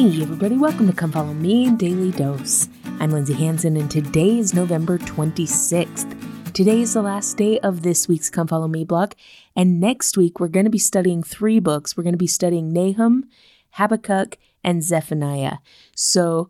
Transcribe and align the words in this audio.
Hey, 0.00 0.22
everybody, 0.22 0.56
welcome 0.56 0.86
to 0.86 0.94
Come 0.94 1.12
Follow 1.12 1.34
Me 1.34 1.70
Daily 1.72 2.10
Dose. 2.10 2.70
I'm 3.00 3.10
Lindsay 3.10 3.34
Hanson, 3.34 3.76
and 3.76 3.90
today 3.90 4.38
is 4.38 4.54
November 4.54 4.96
26th. 4.96 6.54
Today 6.54 6.80
is 6.80 6.94
the 6.94 7.02
last 7.02 7.36
day 7.36 7.58
of 7.58 7.82
this 7.82 8.08
week's 8.08 8.30
Come 8.30 8.46
Follow 8.46 8.66
Me 8.66 8.82
block, 8.82 9.14
and 9.54 9.78
next 9.78 10.16
week 10.16 10.40
we're 10.40 10.48
going 10.48 10.64
to 10.64 10.70
be 10.70 10.78
studying 10.78 11.22
three 11.22 11.60
books. 11.60 11.98
We're 11.98 12.02
going 12.02 12.14
to 12.14 12.16
be 12.16 12.26
studying 12.26 12.72
Nahum, 12.72 13.28
Habakkuk, 13.72 14.38
and 14.64 14.82
Zephaniah. 14.82 15.58
So 15.94 16.48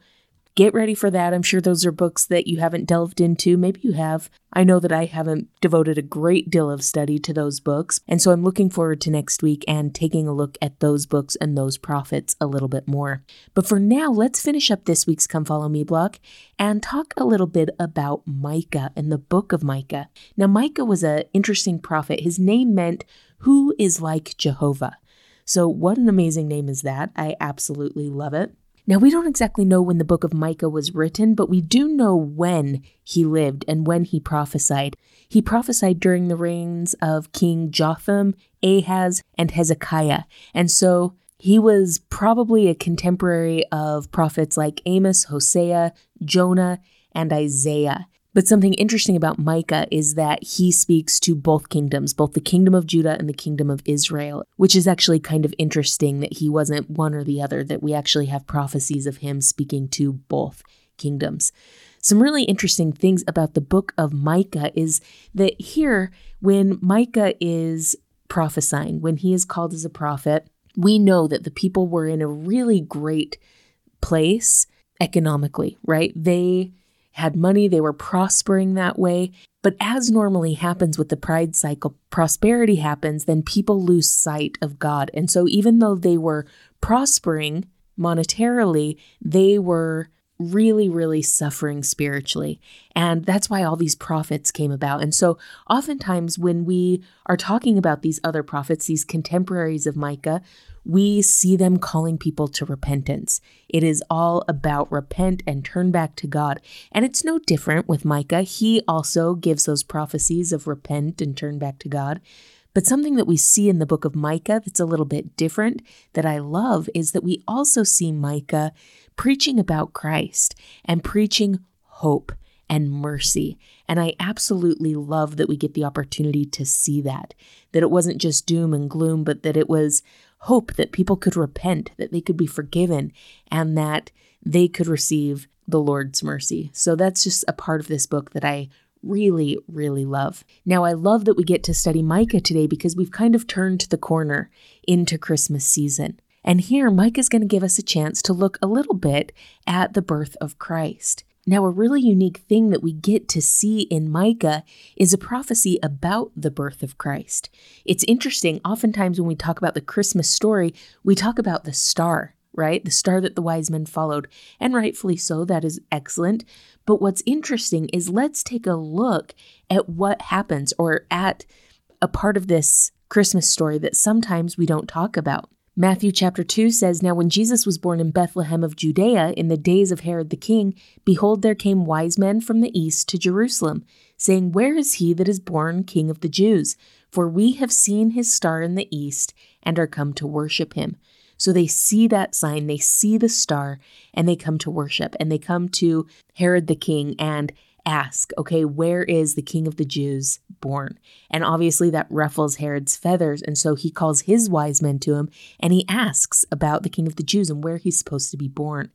get 0.54 0.74
ready 0.74 0.94
for 0.94 1.10
that. 1.10 1.32
I'm 1.32 1.42
sure 1.42 1.60
those 1.60 1.86
are 1.86 1.92
books 1.92 2.26
that 2.26 2.46
you 2.46 2.58
haven't 2.58 2.86
delved 2.86 3.20
into. 3.20 3.56
Maybe 3.56 3.80
you 3.82 3.92
have. 3.92 4.30
I 4.52 4.64
know 4.64 4.80
that 4.80 4.92
I 4.92 5.04
haven't 5.04 5.48
devoted 5.60 5.96
a 5.96 6.02
great 6.02 6.50
deal 6.50 6.70
of 6.70 6.82
study 6.82 7.18
to 7.20 7.32
those 7.32 7.60
books. 7.60 8.00
And 8.08 8.20
so 8.20 8.32
I'm 8.32 8.42
looking 8.42 8.68
forward 8.68 9.00
to 9.02 9.10
next 9.10 9.42
week 9.42 9.64
and 9.68 9.94
taking 9.94 10.26
a 10.26 10.32
look 10.32 10.58
at 10.60 10.80
those 10.80 11.06
books 11.06 11.36
and 11.36 11.56
those 11.56 11.78
prophets 11.78 12.36
a 12.40 12.46
little 12.46 12.68
bit 12.68 12.88
more. 12.88 13.22
But 13.54 13.66
for 13.66 13.78
now, 13.78 14.10
let's 14.10 14.42
finish 14.42 14.70
up 14.70 14.84
this 14.84 15.06
week's 15.06 15.26
Come 15.26 15.44
Follow 15.44 15.68
Me 15.68 15.84
block 15.84 16.18
and 16.58 16.82
talk 16.82 17.14
a 17.16 17.24
little 17.24 17.46
bit 17.46 17.70
about 17.78 18.22
Micah 18.26 18.90
and 18.96 19.10
the 19.10 19.18
book 19.18 19.52
of 19.52 19.62
Micah. 19.62 20.08
Now, 20.36 20.46
Micah 20.46 20.84
was 20.84 21.02
an 21.02 21.24
interesting 21.32 21.78
prophet. 21.78 22.20
His 22.20 22.38
name 22.38 22.74
meant, 22.74 23.04
Who 23.38 23.74
is 23.78 24.00
like 24.00 24.36
Jehovah? 24.36 24.96
So, 25.44 25.68
what 25.68 25.98
an 25.98 26.08
amazing 26.08 26.46
name 26.48 26.68
is 26.68 26.82
that? 26.82 27.10
I 27.16 27.34
absolutely 27.40 28.08
love 28.08 28.34
it. 28.34 28.54
Now, 28.90 28.98
we 28.98 29.12
don't 29.12 29.28
exactly 29.28 29.64
know 29.64 29.80
when 29.80 29.98
the 29.98 30.04
book 30.04 30.24
of 30.24 30.34
Micah 30.34 30.68
was 30.68 30.96
written, 30.96 31.36
but 31.36 31.48
we 31.48 31.60
do 31.60 31.86
know 31.86 32.16
when 32.16 32.82
he 33.04 33.24
lived 33.24 33.64
and 33.68 33.86
when 33.86 34.02
he 34.02 34.18
prophesied. 34.18 34.96
He 35.28 35.40
prophesied 35.40 36.00
during 36.00 36.26
the 36.26 36.34
reigns 36.34 36.94
of 36.94 37.30
King 37.30 37.70
Jotham, 37.70 38.34
Ahaz, 38.64 39.22
and 39.38 39.52
Hezekiah. 39.52 40.24
And 40.52 40.68
so 40.72 41.14
he 41.38 41.56
was 41.56 42.00
probably 42.10 42.66
a 42.66 42.74
contemporary 42.74 43.64
of 43.70 44.10
prophets 44.10 44.56
like 44.56 44.82
Amos, 44.86 45.22
Hosea, 45.22 45.92
Jonah, 46.24 46.80
and 47.12 47.32
Isaiah. 47.32 48.08
But 48.32 48.46
something 48.46 48.74
interesting 48.74 49.16
about 49.16 49.38
Micah 49.38 49.88
is 49.90 50.14
that 50.14 50.44
he 50.44 50.70
speaks 50.70 51.18
to 51.20 51.34
both 51.34 51.68
kingdoms, 51.68 52.14
both 52.14 52.34
the 52.34 52.40
kingdom 52.40 52.74
of 52.74 52.86
Judah 52.86 53.16
and 53.18 53.28
the 53.28 53.34
kingdom 53.34 53.70
of 53.70 53.82
Israel, 53.84 54.44
which 54.56 54.76
is 54.76 54.86
actually 54.86 55.18
kind 55.18 55.44
of 55.44 55.54
interesting 55.58 56.20
that 56.20 56.34
he 56.34 56.48
wasn't 56.48 56.88
one 56.88 57.12
or 57.12 57.24
the 57.24 57.42
other, 57.42 57.64
that 57.64 57.82
we 57.82 57.92
actually 57.92 58.26
have 58.26 58.46
prophecies 58.46 59.06
of 59.06 59.18
him 59.18 59.40
speaking 59.40 59.88
to 59.88 60.12
both 60.12 60.62
kingdoms. 60.96 61.50
Some 62.02 62.22
really 62.22 62.44
interesting 62.44 62.92
things 62.92 63.24
about 63.26 63.54
the 63.54 63.60
book 63.60 63.92
of 63.98 64.12
Micah 64.12 64.70
is 64.78 65.00
that 65.34 65.60
here, 65.60 66.12
when 66.40 66.78
Micah 66.80 67.34
is 67.40 67.96
prophesying, 68.28 69.00
when 69.00 69.16
he 69.16 69.34
is 69.34 69.44
called 69.44 69.74
as 69.74 69.84
a 69.84 69.90
prophet, 69.90 70.48
we 70.76 70.98
know 70.98 71.26
that 71.26 71.42
the 71.42 71.50
people 71.50 71.88
were 71.88 72.06
in 72.06 72.22
a 72.22 72.28
really 72.28 72.80
great 72.80 73.38
place 74.00 74.66
economically, 75.00 75.76
right? 75.84 76.12
They 76.14 76.72
had 77.20 77.36
money, 77.36 77.68
they 77.68 77.80
were 77.80 77.92
prospering 77.92 78.74
that 78.74 78.98
way. 78.98 79.30
But 79.62 79.76
as 79.78 80.10
normally 80.10 80.54
happens 80.54 80.98
with 80.98 81.10
the 81.10 81.16
pride 81.16 81.54
cycle, 81.54 81.96
prosperity 82.08 82.76
happens, 82.76 83.26
then 83.26 83.42
people 83.42 83.84
lose 83.84 84.08
sight 84.08 84.58
of 84.62 84.78
God. 84.78 85.10
And 85.12 85.30
so 85.30 85.46
even 85.46 85.78
though 85.78 85.94
they 85.94 86.16
were 86.16 86.46
prospering 86.80 87.66
monetarily, 87.98 88.96
they 89.20 89.58
were 89.58 90.08
really, 90.40 90.88
really 90.88 91.20
suffering 91.20 91.82
spiritually. 91.82 92.60
And 92.96 93.24
that's 93.24 93.50
why 93.50 93.62
all 93.62 93.76
these 93.76 93.94
prophets 93.94 94.50
came 94.50 94.72
about. 94.72 95.02
And 95.02 95.14
so, 95.14 95.38
oftentimes, 95.68 96.38
when 96.38 96.64
we 96.64 97.04
are 97.26 97.36
talking 97.36 97.76
about 97.76 98.02
these 98.02 98.18
other 98.24 98.42
prophets, 98.42 98.86
these 98.86 99.04
contemporaries 99.04 99.86
of 99.86 99.96
Micah, 99.96 100.40
we 100.84 101.20
see 101.20 101.56
them 101.56 101.76
calling 101.76 102.16
people 102.16 102.48
to 102.48 102.64
repentance. 102.64 103.42
It 103.68 103.84
is 103.84 104.02
all 104.08 104.42
about 104.48 104.90
repent 104.90 105.42
and 105.46 105.62
turn 105.62 105.90
back 105.90 106.16
to 106.16 106.26
God. 106.26 106.60
And 106.90 107.04
it's 107.04 107.22
no 107.22 107.38
different 107.38 107.86
with 107.86 108.06
Micah. 108.06 108.42
He 108.42 108.82
also 108.88 109.34
gives 109.34 109.66
those 109.66 109.82
prophecies 109.82 110.52
of 110.52 110.66
repent 110.66 111.20
and 111.20 111.36
turn 111.36 111.58
back 111.58 111.78
to 111.80 111.88
God. 111.88 112.20
But 112.72 112.86
something 112.86 113.16
that 113.16 113.26
we 113.26 113.36
see 113.36 113.68
in 113.68 113.78
the 113.78 113.86
book 113.86 114.04
of 114.04 114.14
Micah 114.14 114.62
that's 114.64 114.80
a 114.80 114.86
little 114.86 115.04
bit 115.04 115.36
different 115.36 115.82
that 116.12 116.24
I 116.24 116.38
love 116.38 116.88
is 116.94 117.12
that 117.12 117.24
we 117.24 117.42
also 117.46 117.82
see 117.82 118.12
Micah 118.12 118.72
preaching 119.16 119.58
about 119.58 119.92
Christ 119.92 120.54
and 120.84 121.04
preaching 121.04 121.60
hope 121.84 122.32
and 122.68 122.90
mercy. 122.90 123.58
And 123.88 123.98
I 123.98 124.14
absolutely 124.20 124.94
love 124.94 125.36
that 125.36 125.48
we 125.48 125.56
get 125.56 125.74
the 125.74 125.84
opportunity 125.84 126.44
to 126.46 126.64
see 126.64 127.00
that. 127.02 127.34
That 127.72 127.82
it 127.82 127.90
wasn't 127.90 128.20
just 128.20 128.46
doom 128.46 128.72
and 128.72 128.88
gloom, 128.88 129.24
but 129.24 129.42
that 129.42 129.56
it 129.56 129.68
was 129.68 130.02
hope 130.44 130.74
that 130.74 130.92
people 130.92 131.16
could 131.16 131.36
repent, 131.36 131.90
that 131.98 132.12
they 132.12 132.20
could 132.20 132.36
be 132.36 132.46
forgiven, 132.46 133.12
and 133.50 133.76
that 133.76 134.10
they 134.44 134.68
could 134.68 134.86
receive 134.86 135.48
the 135.66 135.80
Lord's 135.80 136.22
mercy. 136.22 136.70
So 136.72 136.96
that's 136.96 137.24
just 137.24 137.44
a 137.46 137.52
part 137.52 137.80
of 137.80 137.88
this 137.88 138.06
book 138.06 138.30
that 138.30 138.44
I 138.44 138.68
really, 139.02 139.58
really 139.66 140.04
love. 140.04 140.44
Now, 140.64 140.84
I 140.84 140.92
love 140.92 141.24
that 141.24 141.36
we 141.36 141.44
get 141.44 141.62
to 141.64 141.74
study 141.74 142.02
Micah 142.02 142.40
today 142.40 142.66
because 142.66 142.96
we've 142.96 143.10
kind 143.10 143.34
of 143.34 143.46
turned 143.46 143.80
the 143.82 143.98
corner 143.98 144.50
into 144.86 145.18
Christmas 145.18 145.64
season. 145.64 146.20
And 146.42 146.60
here, 146.60 146.90
Micah 146.90 147.20
is 147.20 147.28
going 147.28 147.42
to 147.42 147.48
give 147.48 147.62
us 147.62 147.78
a 147.78 147.82
chance 147.82 148.22
to 148.22 148.32
look 148.32 148.58
a 148.62 148.66
little 148.66 148.94
bit 148.94 149.32
at 149.66 149.92
the 149.94 150.02
birth 150.02 150.36
of 150.40 150.58
Christ. 150.58 151.24
Now, 151.46 151.64
a 151.64 151.70
really 151.70 152.02
unique 152.02 152.38
thing 152.48 152.70
that 152.70 152.82
we 152.82 152.92
get 152.92 153.28
to 153.30 153.42
see 153.42 153.80
in 153.82 154.10
Micah 154.10 154.62
is 154.96 155.12
a 155.12 155.18
prophecy 155.18 155.78
about 155.82 156.32
the 156.36 156.50
birth 156.50 156.82
of 156.82 156.98
Christ. 156.98 157.48
It's 157.84 158.04
interesting, 158.04 158.60
oftentimes 158.64 159.18
when 159.18 159.26
we 159.26 159.34
talk 159.34 159.58
about 159.58 159.74
the 159.74 159.80
Christmas 159.80 160.28
story, 160.28 160.74
we 161.02 161.14
talk 161.14 161.38
about 161.38 161.64
the 161.64 161.72
star, 161.72 162.34
right? 162.54 162.84
The 162.84 162.90
star 162.90 163.20
that 163.22 163.36
the 163.36 163.42
wise 163.42 163.70
men 163.70 163.86
followed. 163.86 164.28
And 164.58 164.74
rightfully 164.74 165.16
so, 165.16 165.44
that 165.46 165.64
is 165.64 165.80
excellent. 165.90 166.44
But 166.86 167.00
what's 167.00 167.22
interesting 167.24 167.88
is 167.88 168.10
let's 168.10 168.42
take 168.42 168.66
a 168.66 168.74
look 168.74 169.34
at 169.70 169.88
what 169.88 170.22
happens 170.22 170.74
or 170.78 171.06
at 171.10 171.46
a 172.02 172.08
part 172.08 172.36
of 172.36 172.48
this 172.48 172.92
Christmas 173.08 173.48
story 173.48 173.78
that 173.78 173.96
sometimes 173.96 174.58
we 174.58 174.66
don't 174.66 174.88
talk 174.88 175.16
about. 175.16 175.50
Matthew 175.76 176.10
chapter 176.10 176.42
2 176.42 176.72
says, 176.72 177.00
Now 177.00 177.14
when 177.14 177.30
Jesus 177.30 177.64
was 177.64 177.78
born 177.78 178.00
in 178.00 178.10
Bethlehem 178.10 178.64
of 178.64 178.74
Judea 178.74 179.32
in 179.36 179.46
the 179.46 179.56
days 179.56 179.92
of 179.92 180.00
Herod 180.00 180.30
the 180.30 180.36
king, 180.36 180.74
behold, 181.04 181.42
there 181.42 181.54
came 181.54 181.86
wise 181.86 182.18
men 182.18 182.40
from 182.40 182.60
the 182.60 182.76
east 182.78 183.08
to 183.10 183.18
Jerusalem, 183.18 183.84
saying, 184.16 184.50
Where 184.50 184.76
is 184.76 184.94
he 184.94 185.14
that 185.14 185.28
is 185.28 185.38
born 185.38 185.84
king 185.84 186.10
of 186.10 186.20
the 186.20 186.28
Jews? 186.28 186.76
For 187.12 187.28
we 187.28 187.52
have 187.52 187.70
seen 187.70 188.10
his 188.10 188.32
star 188.32 188.62
in 188.62 188.74
the 188.74 188.88
east 188.94 189.32
and 189.62 189.78
are 189.78 189.86
come 189.86 190.12
to 190.14 190.26
worship 190.26 190.74
him. 190.74 190.96
So 191.36 191.52
they 191.52 191.68
see 191.68 192.08
that 192.08 192.34
sign, 192.34 192.66
they 192.66 192.76
see 192.76 193.16
the 193.16 193.28
star, 193.28 193.78
and 194.12 194.28
they 194.28 194.36
come 194.36 194.58
to 194.58 194.70
worship, 194.70 195.14
and 195.20 195.30
they 195.30 195.38
come 195.38 195.68
to 195.70 196.06
Herod 196.34 196.66
the 196.66 196.74
king 196.74 197.14
and 197.18 197.52
ask, 197.86 198.32
okay, 198.38 198.64
where 198.64 199.02
is 199.02 199.34
the 199.34 199.42
king 199.42 199.66
of 199.66 199.76
the 199.76 199.84
Jews 199.84 200.40
born? 200.60 200.98
And 201.30 201.44
obviously 201.44 201.90
that 201.90 202.06
ruffles 202.10 202.56
Herod's 202.56 202.96
feathers. 202.96 203.42
And 203.42 203.56
so 203.56 203.74
he 203.74 203.90
calls 203.90 204.22
his 204.22 204.50
wise 204.50 204.82
men 204.82 204.98
to 205.00 205.14
him 205.14 205.28
and 205.58 205.72
he 205.72 205.84
asks 205.88 206.44
about 206.50 206.82
the 206.82 206.90
king 206.90 207.06
of 207.06 207.16
the 207.16 207.22
Jews 207.22 207.50
and 207.50 207.62
where 207.64 207.78
he's 207.78 207.98
supposed 207.98 208.30
to 208.30 208.36
be 208.36 208.48
born. 208.48 208.90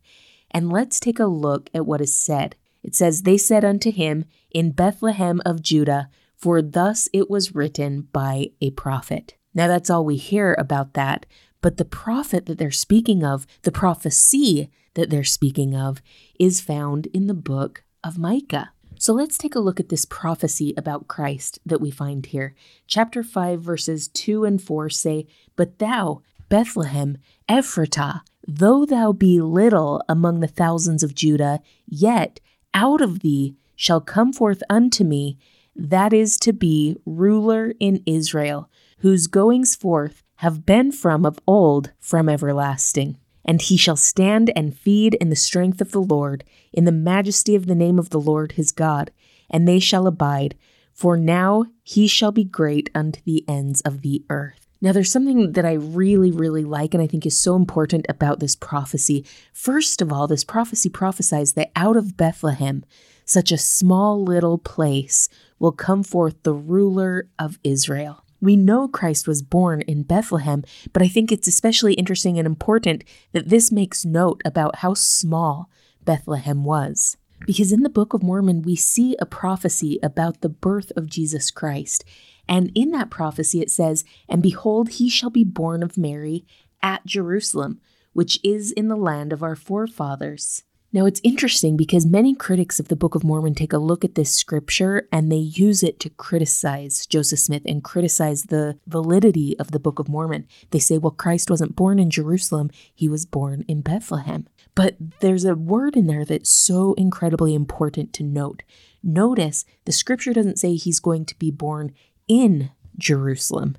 And 0.51 0.71
let's 0.71 0.99
take 0.99 1.19
a 1.19 1.25
look 1.25 1.69
at 1.73 1.85
what 1.85 2.01
is 2.01 2.15
said. 2.15 2.55
It 2.83 2.95
says, 2.95 3.23
They 3.23 3.37
said 3.37 3.65
unto 3.65 3.91
him, 3.91 4.25
In 4.51 4.71
Bethlehem 4.71 5.41
of 5.45 5.61
Judah, 5.61 6.09
for 6.35 6.61
thus 6.61 7.09
it 7.13 7.29
was 7.29 7.55
written 7.55 8.07
by 8.13 8.51
a 8.61 8.71
prophet. 8.71 9.35
Now 9.53 9.67
that's 9.67 9.89
all 9.89 10.05
we 10.05 10.17
hear 10.17 10.55
about 10.59 10.93
that. 10.93 11.25
But 11.61 11.77
the 11.77 11.85
prophet 11.85 12.45
that 12.45 12.59
they're 12.59 12.69
speaking 12.69 13.23
of, 13.23 13.47
the 13.63 13.71
prophecy 13.71 14.69
that 14.93 15.09
they're 15.09 15.23
speaking 15.23 15.75
of, 15.75 16.01
is 16.39 16.61
found 16.61 17.07
in 17.07 17.25
the 17.25 17.33
book 17.33 17.83
of 18.03 18.19
Micah. 18.19 18.71
So 18.97 19.13
let's 19.13 19.37
take 19.37 19.55
a 19.55 19.59
look 19.59 19.79
at 19.79 19.89
this 19.89 20.05
prophecy 20.05 20.73
about 20.77 21.07
Christ 21.07 21.59
that 21.65 21.81
we 21.81 21.91
find 21.91 22.25
here. 22.25 22.55
Chapter 22.87 23.23
5, 23.23 23.61
verses 23.61 24.07
2 24.07 24.45
and 24.45 24.61
4 24.61 24.89
say, 24.89 25.27
But 25.55 25.79
thou, 25.79 26.21
Bethlehem, 26.49 27.17
Ephratah, 27.49 28.21
though 28.47 28.85
thou 28.85 29.11
be 29.11 29.41
little 29.41 30.01
among 30.07 30.39
the 30.39 30.47
thousands 30.47 31.03
of 31.03 31.15
Judah, 31.15 31.59
yet 31.85 32.39
out 32.73 33.01
of 33.01 33.19
thee 33.19 33.55
shall 33.75 34.01
come 34.01 34.31
forth 34.31 34.63
unto 34.69 35.03
me 35.03 35.37
that 35.75 36.13
is 36.13 36.37
to 36.39 36.53
be 36.53 36.95
ruler 37.05 37.73
in 37.79 38.01
Israel, 38.05 38.69
whose 38.99 39.27
goings 39.27 39.75
forth 39.75 40.23
have 40.35 40.65
been 40.65 40.91
from 40.91 41.25
of 41.25 41.39
old, 41.45 41.91
from 41.99 42.29
everlasting. 42.29 43.17
And 43.45 43.61
he 43.61 43.77
shall 43.77 43.95
stand 43.95 44.51
and 44.55 44.77
feed 44.77 45.13
in 45.15 45.29
the 45.29 45.35
strength 45.35 45.79
of 45.79 45.91
the 45.91 46.01
Lord, 46.01 46.43
in 46.73 46.85
the 46.85 46.91
majesty 46.91 47.55
of 47.55 47.67
the 47.67 47.75
name 47.75 47.99
of 47.99 48.09
the 48.09 48.19
Lord 48.19 48.53
his 48.53 48.71
God, 48.71 49.11
and 49.49 49.67
they 49.67 49.79
shall 49.79 50.07
abide. 50.07 50.55
For 50.91 51.15
now 51.15 51.65
he 51.83 52.07
shall 52.07 52.31
be 52.31 52.43
great 52.43 52.89
unto 52.95 53.21
the 53.23 53.45
ends 53.47 53.81
of 53.81 54.01
the 54.01 54.23
earth. 54.29 54.65
Now, 54.81 54.91
there's 54.91 55.11
something 55.11 55.53
that 55.53 55.65
I 55.65 55.73
really, 55.73 56.31
really 56.31 56.63
like 56.63 56.93
and 56.93 57.01
I 57.01 57.07
think 57.07 57.25
is 57.25 57.37
so 57.37 57.55
important 57.55 58.05
about 58.09 58.39
this 58.39 58.55
prophecy. 58.55 59.25
First 59.53 60.01
of 60.01 60.11
all, 60.11 60.27
this 60.27 60.43
prophecy 60.43 60.89
prophesies 60.89 61.53
that 61.53 61.71
out 61.75 61.95
of 61.95 62.17
Bethlehem, 62.17 62.83
such 63.25 63.51
a 63.51 63.57
small 63.57 64.21
little 64.23 64.57
place, 64.57 65.29
will 65.59 65.71
come 65.71 66.03
forth 66.03 66.43
the 66.43 66.53
ruler 66.53 67.27
of 67.39 67.57
Israel. 67.63 68.24
We 68.41 68.55
know 68.55 68.87
Christ 68.87 69.27
was 69.27 69.41
born 69.41 69.81
in 69.81 70.03
Bethlehem, 70.03 70.63
but 70.93 71.01
I 71.01 71.07
think 71.07 71.31
it's 71.31 71.47
especially 71.47 71.93
interesting 71.93 72.37
and 72.37 72.45
important 72.45 73.03
that 73.31 73.49
this 73.49 73.71
makes 73.71 74.05
note 74.05 74.41
about 74.45 74.77
how 74.77 74.93
small 74.93 75.69
Bethlehem 76.03 76.63
was. 76.63 77.17
Because 77.45 77.71
in 77.71 77.83
the 77.83 77.89
Book 77.89 78.13
of 78.13 78.23
Mormon, 78.23 78.61
we 78.61 78.75
see 78.75 79.15
a 79.19 79.25
prophecy 79.25 79.99
about 80.01 80.41
the 80.41 80.49
birth 80.49 80.91
of 80.95 81.09
Jesus 81.09 81.51
Christ. 81.51 82.03
And 82.47 82.71
in 82.75 82.91
that 82.91 83.09
prophecy, 83.09 83.61
it 83.61 83.71
says, 83.71 84.03
And 84.29 84.41
behold, 84.41 84.89
he 84.89 85.09
shall 85.09 85.29
be 85.29 85.43
born 85.43 85.83
of 85.83 85.97
Mary 85.97 86.45
at 86.81 87.05
Jerusalem, 87.05 87.81
which 88.13 88.39
is 88.43 88.71
in 88.71 88.87
the 88.87 88.95
land 88.95 89.33
of 89.33 89.43
our 89.43 89.55
forefathers. 89.55 90.63
Now, 90.95 91.05
it's 91.05 91.19
interesting 91.25 91.75
because 91.75 92.05
many 92.05 92.33
critics 92.33 92.79
of 92.79 92.87
the 92.87 92.95
Book 92.95 93.15
of 93.15 93.23
Mormon 93.25 93.53
take 93.53 93.73
a 93.73 93.77
look 93.77 94.05
at 94.05 94.15
this 94.15 94.33
scripture 94.33 95.09
and 95.11 95.29
they 95.29 95.35
use 95.35 95.83
it 95.83 95.99
to 95.99 96.09
criticize 96.09 97.05
Joseph 97.05 97.39
Smith 97.39 97.63
and 97.65 97.83
criticize 97.83 98.43
the 98.43 98.79
validity 98.87 99.59
of 99.59 99.71
the 99.71 99.79
Book 99.79 99.99
of 99.99 100.07
Mormon. 100.07 100.47
They 100.71 100.79
say, 100.79 100.97
well, 100.97 101.11
Christ 101.11 101.49
wasn't 101.49 101.75
born 101.75 101.99
in 101.99 102.09
Jerusalem, 102.09 102.71
he 102.93 103.09
was 103.09 103.25
born 103.25 103.65
in 103.67 103.81
Bethlehem. 103.81 104.47
But 104.73 104.95
there's 105.19 105.43
a 105.43 105.53
word 105.53 105.97
in 105.97 106.07
there 106.07 106.23
that's 106.23 106.49
so 106.49 106.93
incredibly 106.93 107.53
important 107.53 108.13
to 108.13 108.23
note. 108.23 108.63
Notice 109.03 109.65
the 109.83 109.91
scripture 109.91 110.31
doesn't 110.31 110.59
say 110.59 110.75
he's 110.75 111.01
going 111.01 111.25
to 111.25 111.37
be 111.37 111.51
born 111.51 111.91
in 112.29 112.71
Jerusalem, 112.97 113.75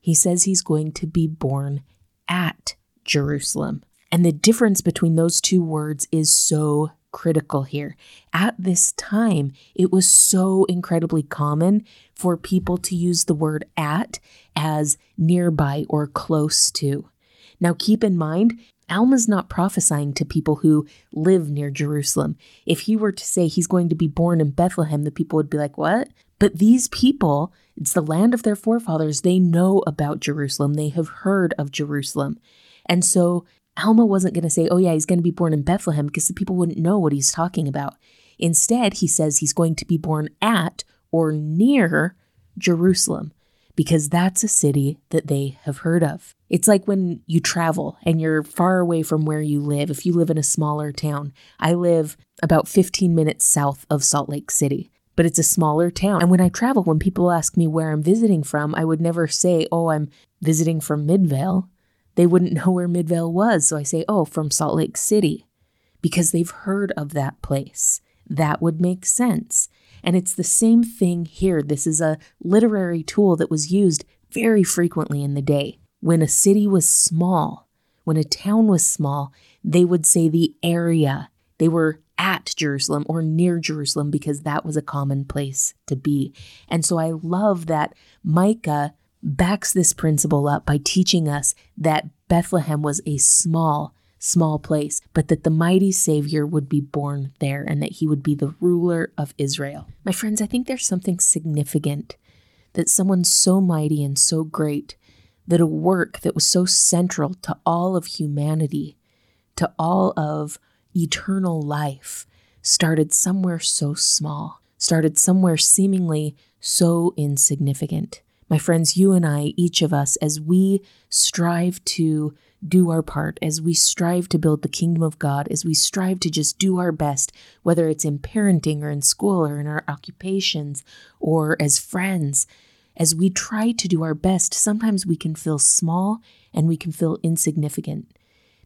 he 0.00 0.14
says 0.14 0.44
he's 0.44 0.62
going 0.62 0.92
to 0.92 1.06
be 1.06 1.26
born 1.26 1.82
at 2.28 2.76
Jerusalem. 3.04 3.82
And 4.10 4.24
the 4.24 4.32
difference 4.32 4.80
between 4.80 5.16
those 5.16 5.40
two 5.40 5.62
words 5.62 6.06
is 6.12 6.32
so 6.32 6.92
critical 7.12 7.62
here. 7.62 7.96
At 8.32 8.54
this 8.58 8.92
time, 8.92 9.52
it 9.74 9.90
was 9.90 10.06
so 10.06 10.64
incredibly 10.66 11.22
common 11.22 11.84
for 12.14 12.36
people 12.36 12.76
to 12.78 12.94
use 12.94 13.24
the 13.24 13.34
word 13.34 13.64
at 13.76 14.18
as 14.54 14.98
nearby 15.16 15.86
or 15.88 16.06
close 16.06 16.70
to. 16.72 17.08
Now, 17.58 17.74
keep 17.78 18.04
in 18.04 18.18
mind, 18.18 18.60
Alma's 18.88 19.26
not 19.26 19.48
prophesying 19.48 20.12
to 20.14 20.24
people 20.24 20.56
who 20.56 20.86
live 21.12 21.50
near 21.50 21.70
Jerusalem. 21.70 22.36
If 22.66 22.80
he 22.80 22.96
were 22.96 23.12
to 23.12 23.24
say 23.24 23.48
he's 23.48 23.66
going 23.66 23.88
to 23.88 23.94
be 23.94 24.08
born 24.08 24.40
in 24.40 24.50
Bethlehem, 24.50 25.02
the 25.02 25.10
people 25.10 25.38
would 25.38 25.50
be 25.50 25.58
like, 25.58 25.76
What? 25.76 26.08
But 26.38 26.58
these 26.58 26.86
people, 26.88 27.52
it's 27.76 27.94
the 27.94 28.02
land 28.02 28.34
of 28.34 28.42
their 28.42 28.56
forefathers. 28.56 29.22
They 29.22 29.38
know 29.38 29.82
about 29.86 30.20
Jerusalem, 30.20 30.74
they 30.74 30.90
have 30.90 31.08
heard 31.08 31.54
of 31.58 31.72
Jerusalem. 31.72 32.38
And 32.84 33.04
so 33.04 33.44
Alma 33.76 34.06
wasn't 34.06 34.34
going 34.34 34.44
to 34.44 34.50
say, 34.50 34.68
oh, 34.68 34.78
yeah, 34.78 34.92
he's 34.92 35.06
going 35.06 35.18
to 35.18 35.22
be 35.22 35.30
born 35.30 35.52
in 35.52 35.62
Bethlehem 35.62 36.06
because 36.06 36.28
the 36.28 36.34
people 36.34 36.56
wouldn't 36.56 36.78
know 36.78 36.98
what 36.98 37.12
he's 37.12 37.32
talking 37.32 37.68
about. 37.68 37.94
Instead, 38.38 38.94
he 38.94 39.06
says 39.06 39.38
he's 39.38 39.52
going 39.52 39.74
to 39.76 39.84
be 39.84 39.98
born 39.98 40.28
at 40.40 40.84
or 41.10 41.32
near 41.32 42.16
Jerusalem 42.58 43.32
because 43.74 44.08
that's 44.08 44.42
a 44.42 44.48
city 44.48 44.98
that 45.10 45.26
they 45.26 45.58
have 45.62 45.78
heard 45.78 46.02
of. 46.02 46.34
It's 46.48 46.66
like 46.66 46.86
when 46.86 47.20
you 47.26 47.40
travel 47.40 47.98
and 48.02 48.20
you're 48.20 48.42
far 48.42 48.78
away 48.80 49.02
from 49.02 49.24
where 49.24 49.42
you 49.42 49.60
live. 49.60 49.90
If 49.90 50.06
you 50.06 50.14
live 50.14 50.30
in 50.30 50.38
a 50.38 50.42
smaller 50.42 50.92
town, 50.92 51.32
I 51.60 51.74
live 51.74 52.16
about 52.42 52.68
15 52.68 53.14
minutes 53.14 53.44
south 53.44 53.86
of 53.90 54.02
Salt 54.02 54.28
Lake 54.28 54.50
City, 54.50 54.90
but 55.14 55.26
it's 55.26 55.38
a 55.38 55.44
smaller 55.44 55.90
town. 55.90 56.22
And 56.22 56.30
when 56.30 56.40
I 56.40 56.48
travel, 56.48 56.82
when 56.82 56.98
people 56.98 57.30
ask 57.30 57.56
me 57.56 57.66
where 57.66 57.90
I'm 57.90 58.02
visiting 58.02 58.42
from, 58.42 58.74
I 58.74 58.84
would 58.84 59.00
never 59.00 59.28
say, 59.28 59.66
oh, 59.70 59.90
I'm 59.90 60.08
visiting 60.40 60.80
from 60.80 61.06
Midvale 61.06 61.68
they 62.16 62.26
wouldn't 62.26 62.52
know 62.52 62.72
where 62.72 62.88
Midvale 62.88 63.32
was. 63.32 63.68
So 63.68 63.76
I 63.76 63.82
say, 63.84 64.04
oh, 64.08 64.24
from 64.24 64.50
Salt 64.50 64.74
Lake 64.74 64.96
City, 64.96 65.46
because 66.02 66.32
they've 66.32 66.50
heard 66.50 66.92
of 66.96 67.12
that 67.12 67.40
place. 67.42 68.00
That 68.28 68.60
would 68.60 68.80
make 68.80 69.06
sense. 69.06 69.68
And 70.02 70.16
it's 70.16 70.34
the 70.34 70.44
same 70.44 70.82
thing 70.82 71.24
here. 71.24 71.62
This 71.62 71.86
is 71.86 72.00
a 72.00 72.18
literary 72.42 73.02
tool 73.02 73.36
that 73.36 73.50
was 73.50 73.72
used 73.72 74.04
very 74.30 74.64
frequently 74.64 75.22
in 75.22 75.34
the 75.34 75.42
day. 75.42 75.78
When 76.00 76.22
a 76.22 76.28
city 76.28 76.66
was 76.66 76.88
small, 76.88 77.68
when 78.04 78.16
a 78.16 78.24
town 78.24 78.66
was 78.66 78.84
small, 78.84 79.32
they 79.62 79.84
would 79.84 80.06
say 80.06 80.28
the 80.28 80.54
area. 80.62 81.30
They 81.58 81.68
were 81.68 82.00
at 82.18 82.54
Jerusalem 82.56 83.04
or 83.08 83.22
near 83.22 83.58
Jerusalem 83.58 84.10
because 84.10 84.40
that 84.40 84.64
was 84.64 84.76
a 84.76 84.82
common 84.82 85.24
place 85.24 85.74
to 85.86 85.96
be. 85.96 86.34
And 86.68 86.84
so 86.84 86.98
I 86.98 87.10
love 87.10 87.66
that 87.66 87.94
Micah 88.22 88.94
backs 89.22 89.72
this 89.72 89.92
principle 89.92 90.48
up 90.48 90.64
by 90.66 90.78
teaching 90.82 91.28
us 91.28 91.54
that 91.76 92.08
Bethlehem 92.28 92.82
was 92.82 93.00
a 93.06 93.16
small, 93.18 93.94
small 94.18 94.58
place, 94.58 95.00
but 95.14 95.28
that 95.28 95.44
the 95.44 95.50
mighty 95.50 95.92
Savior 95.92 96.46
would 96.46 96.68
be 96.68 96.80
born 96.80 97.32
there 97.38 97.62
and 97.62 97.82
that 97.82 97.92
he 97.92 98.06
would 98.06 98.22
be 98.22 98.34
the 98.34 98.54
ruler 98.60 99.12
of 99.16 99.34
Israel. 99.38 99.88
My 100.04 100.12
friends, 100.12 100.40
I 100.40 100.46
think 100.46 100.66
there's 100.66 100.86
something 100.86 101.18
significant 101.18 102.16
that 102.74 102.88
someone 102.88 103.24
so 103.24 103.60
mighty 103.60 104.04
and 104.04 104.18
so 104.18 104.44
great, 104.44 104.96
that 105.46 105.60
a 105.60 105.66
work 105.66 106.20
that 106.20 106.34
was 106.34 106.46
so 106.46 106.64
central 106.64 107.34
to 107.34 107.56
all 107.64 107.96
of 107.96 108.06
humanity, 108.06 108.98
to 109.56 109.72
all 109.78 110.12
of 110.16 110.58
eternal 110.94 111.62
life, 111.62 112.26
started 112.60 113.14
somewhere 113.14 113.60
so 113.60 113.94
small, 113.94 114.60
started 114.76 115.18
somewhere 115.18 115.56
seemingly 115.56 116.36
so 116.60 117.14
insignificant. 117.16 118.22
My 118.48 118.58
friends, 118.58 118.96
you 118.96 119.12
and 119.12 119.26
I, 119.26 119.54
each 119.56 119.82
of 119.82 119.92
us, 119.92 120.16
as 120.16 120.40
we 120.40 120.82
strive 121.08 121.84
to 121.84 122.34
do 122.66 122.90
our 122.90 123.02
part, 123.02 123.38
as 123.42 123.60
we 123.60 123.74
strive 123.74 124.28
to 124.28 124.38
build 124.38 124.62
the 124.62 124.68
kingdom 124.68 125.02
of 125.02 125.18
God, 125.18 125.48
as 125.50 125.64
we 125.64 125.74
strive 125.74 126.20
to 126.20 126.30
just 126.30 126.58
do 126.58 126.78
our 126.78 126.92
best, 126.92 127.32
whether 127.62 127.88
it's 127.88 128.04
in 128.04 128.18
parenting 128.20 128.82
or 128.82 128.90
in 128.90 129.02
school 129.02 129.44
or 129.46 129.58
in 129.58 129.66
our 129.66 129.84
occupations 129.88 130.84
or 131.18 131.56
as 131.60 131.78
friends, 131.78 132.46
as 132.96 133.14
we 133.14 133.30
try 133.30 133.72
to 133.72 133.88
do 133.88 134.02
our 134.02 134.14
best, 134.14 134.54
sometimes 134.54 135.04
we 135.04 135.16
can 135.16 135.34
feel 135.34 135.58
small 135.58 136.20
and 136.54 136.68
we 136.68 136.76
can 136.76 136.92
feel 136.92 137.18
insignificant. 137.22 138.16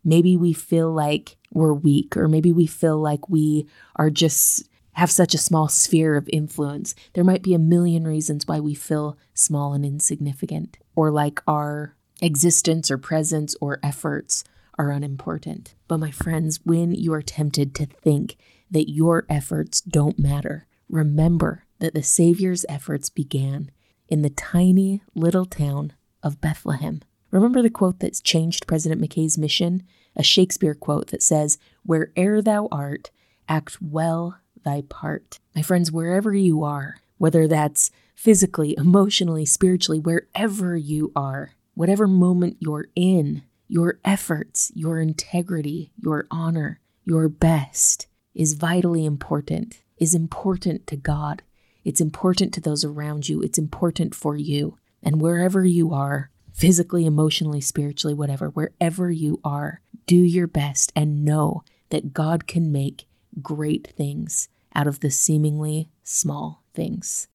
Maybe 0.04 0.36
we 0.36 0.52
feel 0.52 0.92
like 0.92 1.36
we're 1.52 1.74
weak, 1.74 2.16
or 2.16 2.28
maybe 2.28 2.52
we 2.52 2.66
feel 2.66 2.98
like 2.98 3.28
we 3.28 3.66
are 3.96 4.10
just 4.10 4.68
have 5.00 5.10
such 5.10 5.32
a 5.32 5.38
small 5.38 5.66
sphere 5.66 6.14
of 6.14 6.28
influence. 6.30 6.94
There 7.14 7.24
might 7.24 7.42
be 7.42 7.54
a 7.54 7.58
million 7.58 8.06
reasons 8.06 8.46
why 8.46 8.60
we 8.60 8.74
feel 8.74 9.16
small 9.32 9.72
and 9.72 9.82
insignificant, 9.82 10.76
or 10.94 11.10
like 11.10 11.40
our 11.48 11.96
existence 12.20 12.90
or 12.90 12.98
presence 12.98 13.56
or 13.62 13.80
efforts 13.82 14.44
are 14.76 14.90
unimportant. 14.90 15.74
But 15.88 16.00
my 16.00 16.10
friends, 16.10 16.60
when 16.64 16.92
you 16.92 17.14
are 17.14 17.22
tempted 17.22 17.74
to 17.76 17.86
think 17.86 18.36
that 18.70 18.90
your 18.90 19.24
efforts 19.30 19.80
don't 19.80 20.18
matter, 20.18 20.66
remember 20.86 21.64
that 21.78 21.94
the 21.94 22.02
Savior's 22.02 22.66
efforts 22.68 23.08
began 23.08 23.70
in 24.06 24.20
the 24.20 24.28
tiny 24.28 25.00
little 25.14 25.46
town 25.46 25.94
of 26.22 26.42
Bethlehem. 26.42 27.00
Remember 27.30 27.62
the 27.62 27.70
quote 27.70 28.00
that's 28.00 28.20
changed 28.20 28.66
President 28.66 29.00
McKay's 29.00 29.38
mission? 29.38 29.82
A 30.14 30.22
Shakespeare 30.22 30.74
quote 30.74 31.06
that 31.06 31.22
says, 31.22 31.56
Where'er 31.86 32.42
thou 32.42 32.68
art, 32.70 33.10
act 33.48 33.80
well 33.80 34.39
thy 34.64 34.82
part. 34.82 35.38
My 35.54 35.62
friends, 35.62 35.90
wherever 35.90 36.34
you 36.34 36.62
are, 36.62 36.96
whether 37.18 37.46
that's 37.46 37.90
physically, 38.14 38.74
emotionally, 38.76 39.44
spiritually, 39.44 39.98
wherever 39.98 40.76
you 40.76 41.12
are, 41.16 41.52
whatever 41.74 42.06
moment 42.06 42.56
you're 42.60 42.88
in, 42.94 43.42
your 43.68 43.98
efforts, 44.04 44.72
your 44.74 44.98
integrity, 44.98 45.92
your 45.96 46.26
honor, 46.30 46.80
your 47.04 47.28
best 47.28 48.06
is 48.34 48.54
vitally 48.54 49.04
important, 49.04 49.80
is 49.98 50.14
important 50.14 50.86
to 50.86 50.96
God. 50.96 51.42
It's 51.84 52.00
important 52.00 52.52
to 52.54 52.60
those 52.60 52.84
around 52.84 53.28
you. 53.28 53.42
It's 53.42 53.58
important 53.58 54.14
for 54.14 54.36
you. 54.36 54.76
And 55.02 55.20
wherever 55.20 55.64
you 55.64 55.92
are, 55.94 56.30
physically, 56.52 57.06
emotionally, 57.06 57.60
spiritually, 57.60 58.14
whatever, 58.14 58.48
wherever 58.48 59.10
you 59.10 59.40
are, 59.44 59.80
do 60.06 60.16
your 60.16 60.46
best 60.46 60.92
and 60.94 61.24
know 61.24 61.62
that 61.90 62.12
God 62.12 62.46
can 62.46 62.70
make 62.72 63.06
great 63.42 63.92
things 63.96 64.48
out 64.74 64.86
of 64.86 65.00
the 65.00 65.10
seemingly 65.10 65.90
small 66.02 66.62
things. 66.74 67.28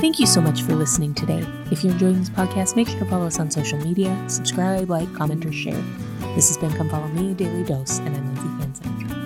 Thank 0.00 0.20
you 0.20 0.26
so 0.26 0.40
much 0.40 0.62
for 0.62 0.74
listening 0.74 1.12
today. 1.14 1.44
If 1.72 1.82
you're 1.82 1.92
enjoying 1.92 2.20
this 2.20 2.30
podcast, 2.30 2.76
make 2.76 2.88
sure 2.88 3.00
to 3.00 3.04
follow 3.06 3.26
us 3.26 3.40
on 3.40 3.50
social 3.50 3.78
media, 3.78 4.16
subscribe, 4.28 4.88
like, 4.88 5.12
comment, 5.14 5.44
or 5.44 5.52
share. 5.52 5.82
This 6.36 6.48
has 6.48 6.56
been 6.56 6.72
Come 6.72 6.88
Follow 6.88 7.08
Me, 7.08 7.34
Daily 7.34 7.64
Dose, 7.64 7.98
and 7.98 8.16
I'm 8.16 8.34
Lindsay 8.34 8.80
Hanson. 8.82 9.17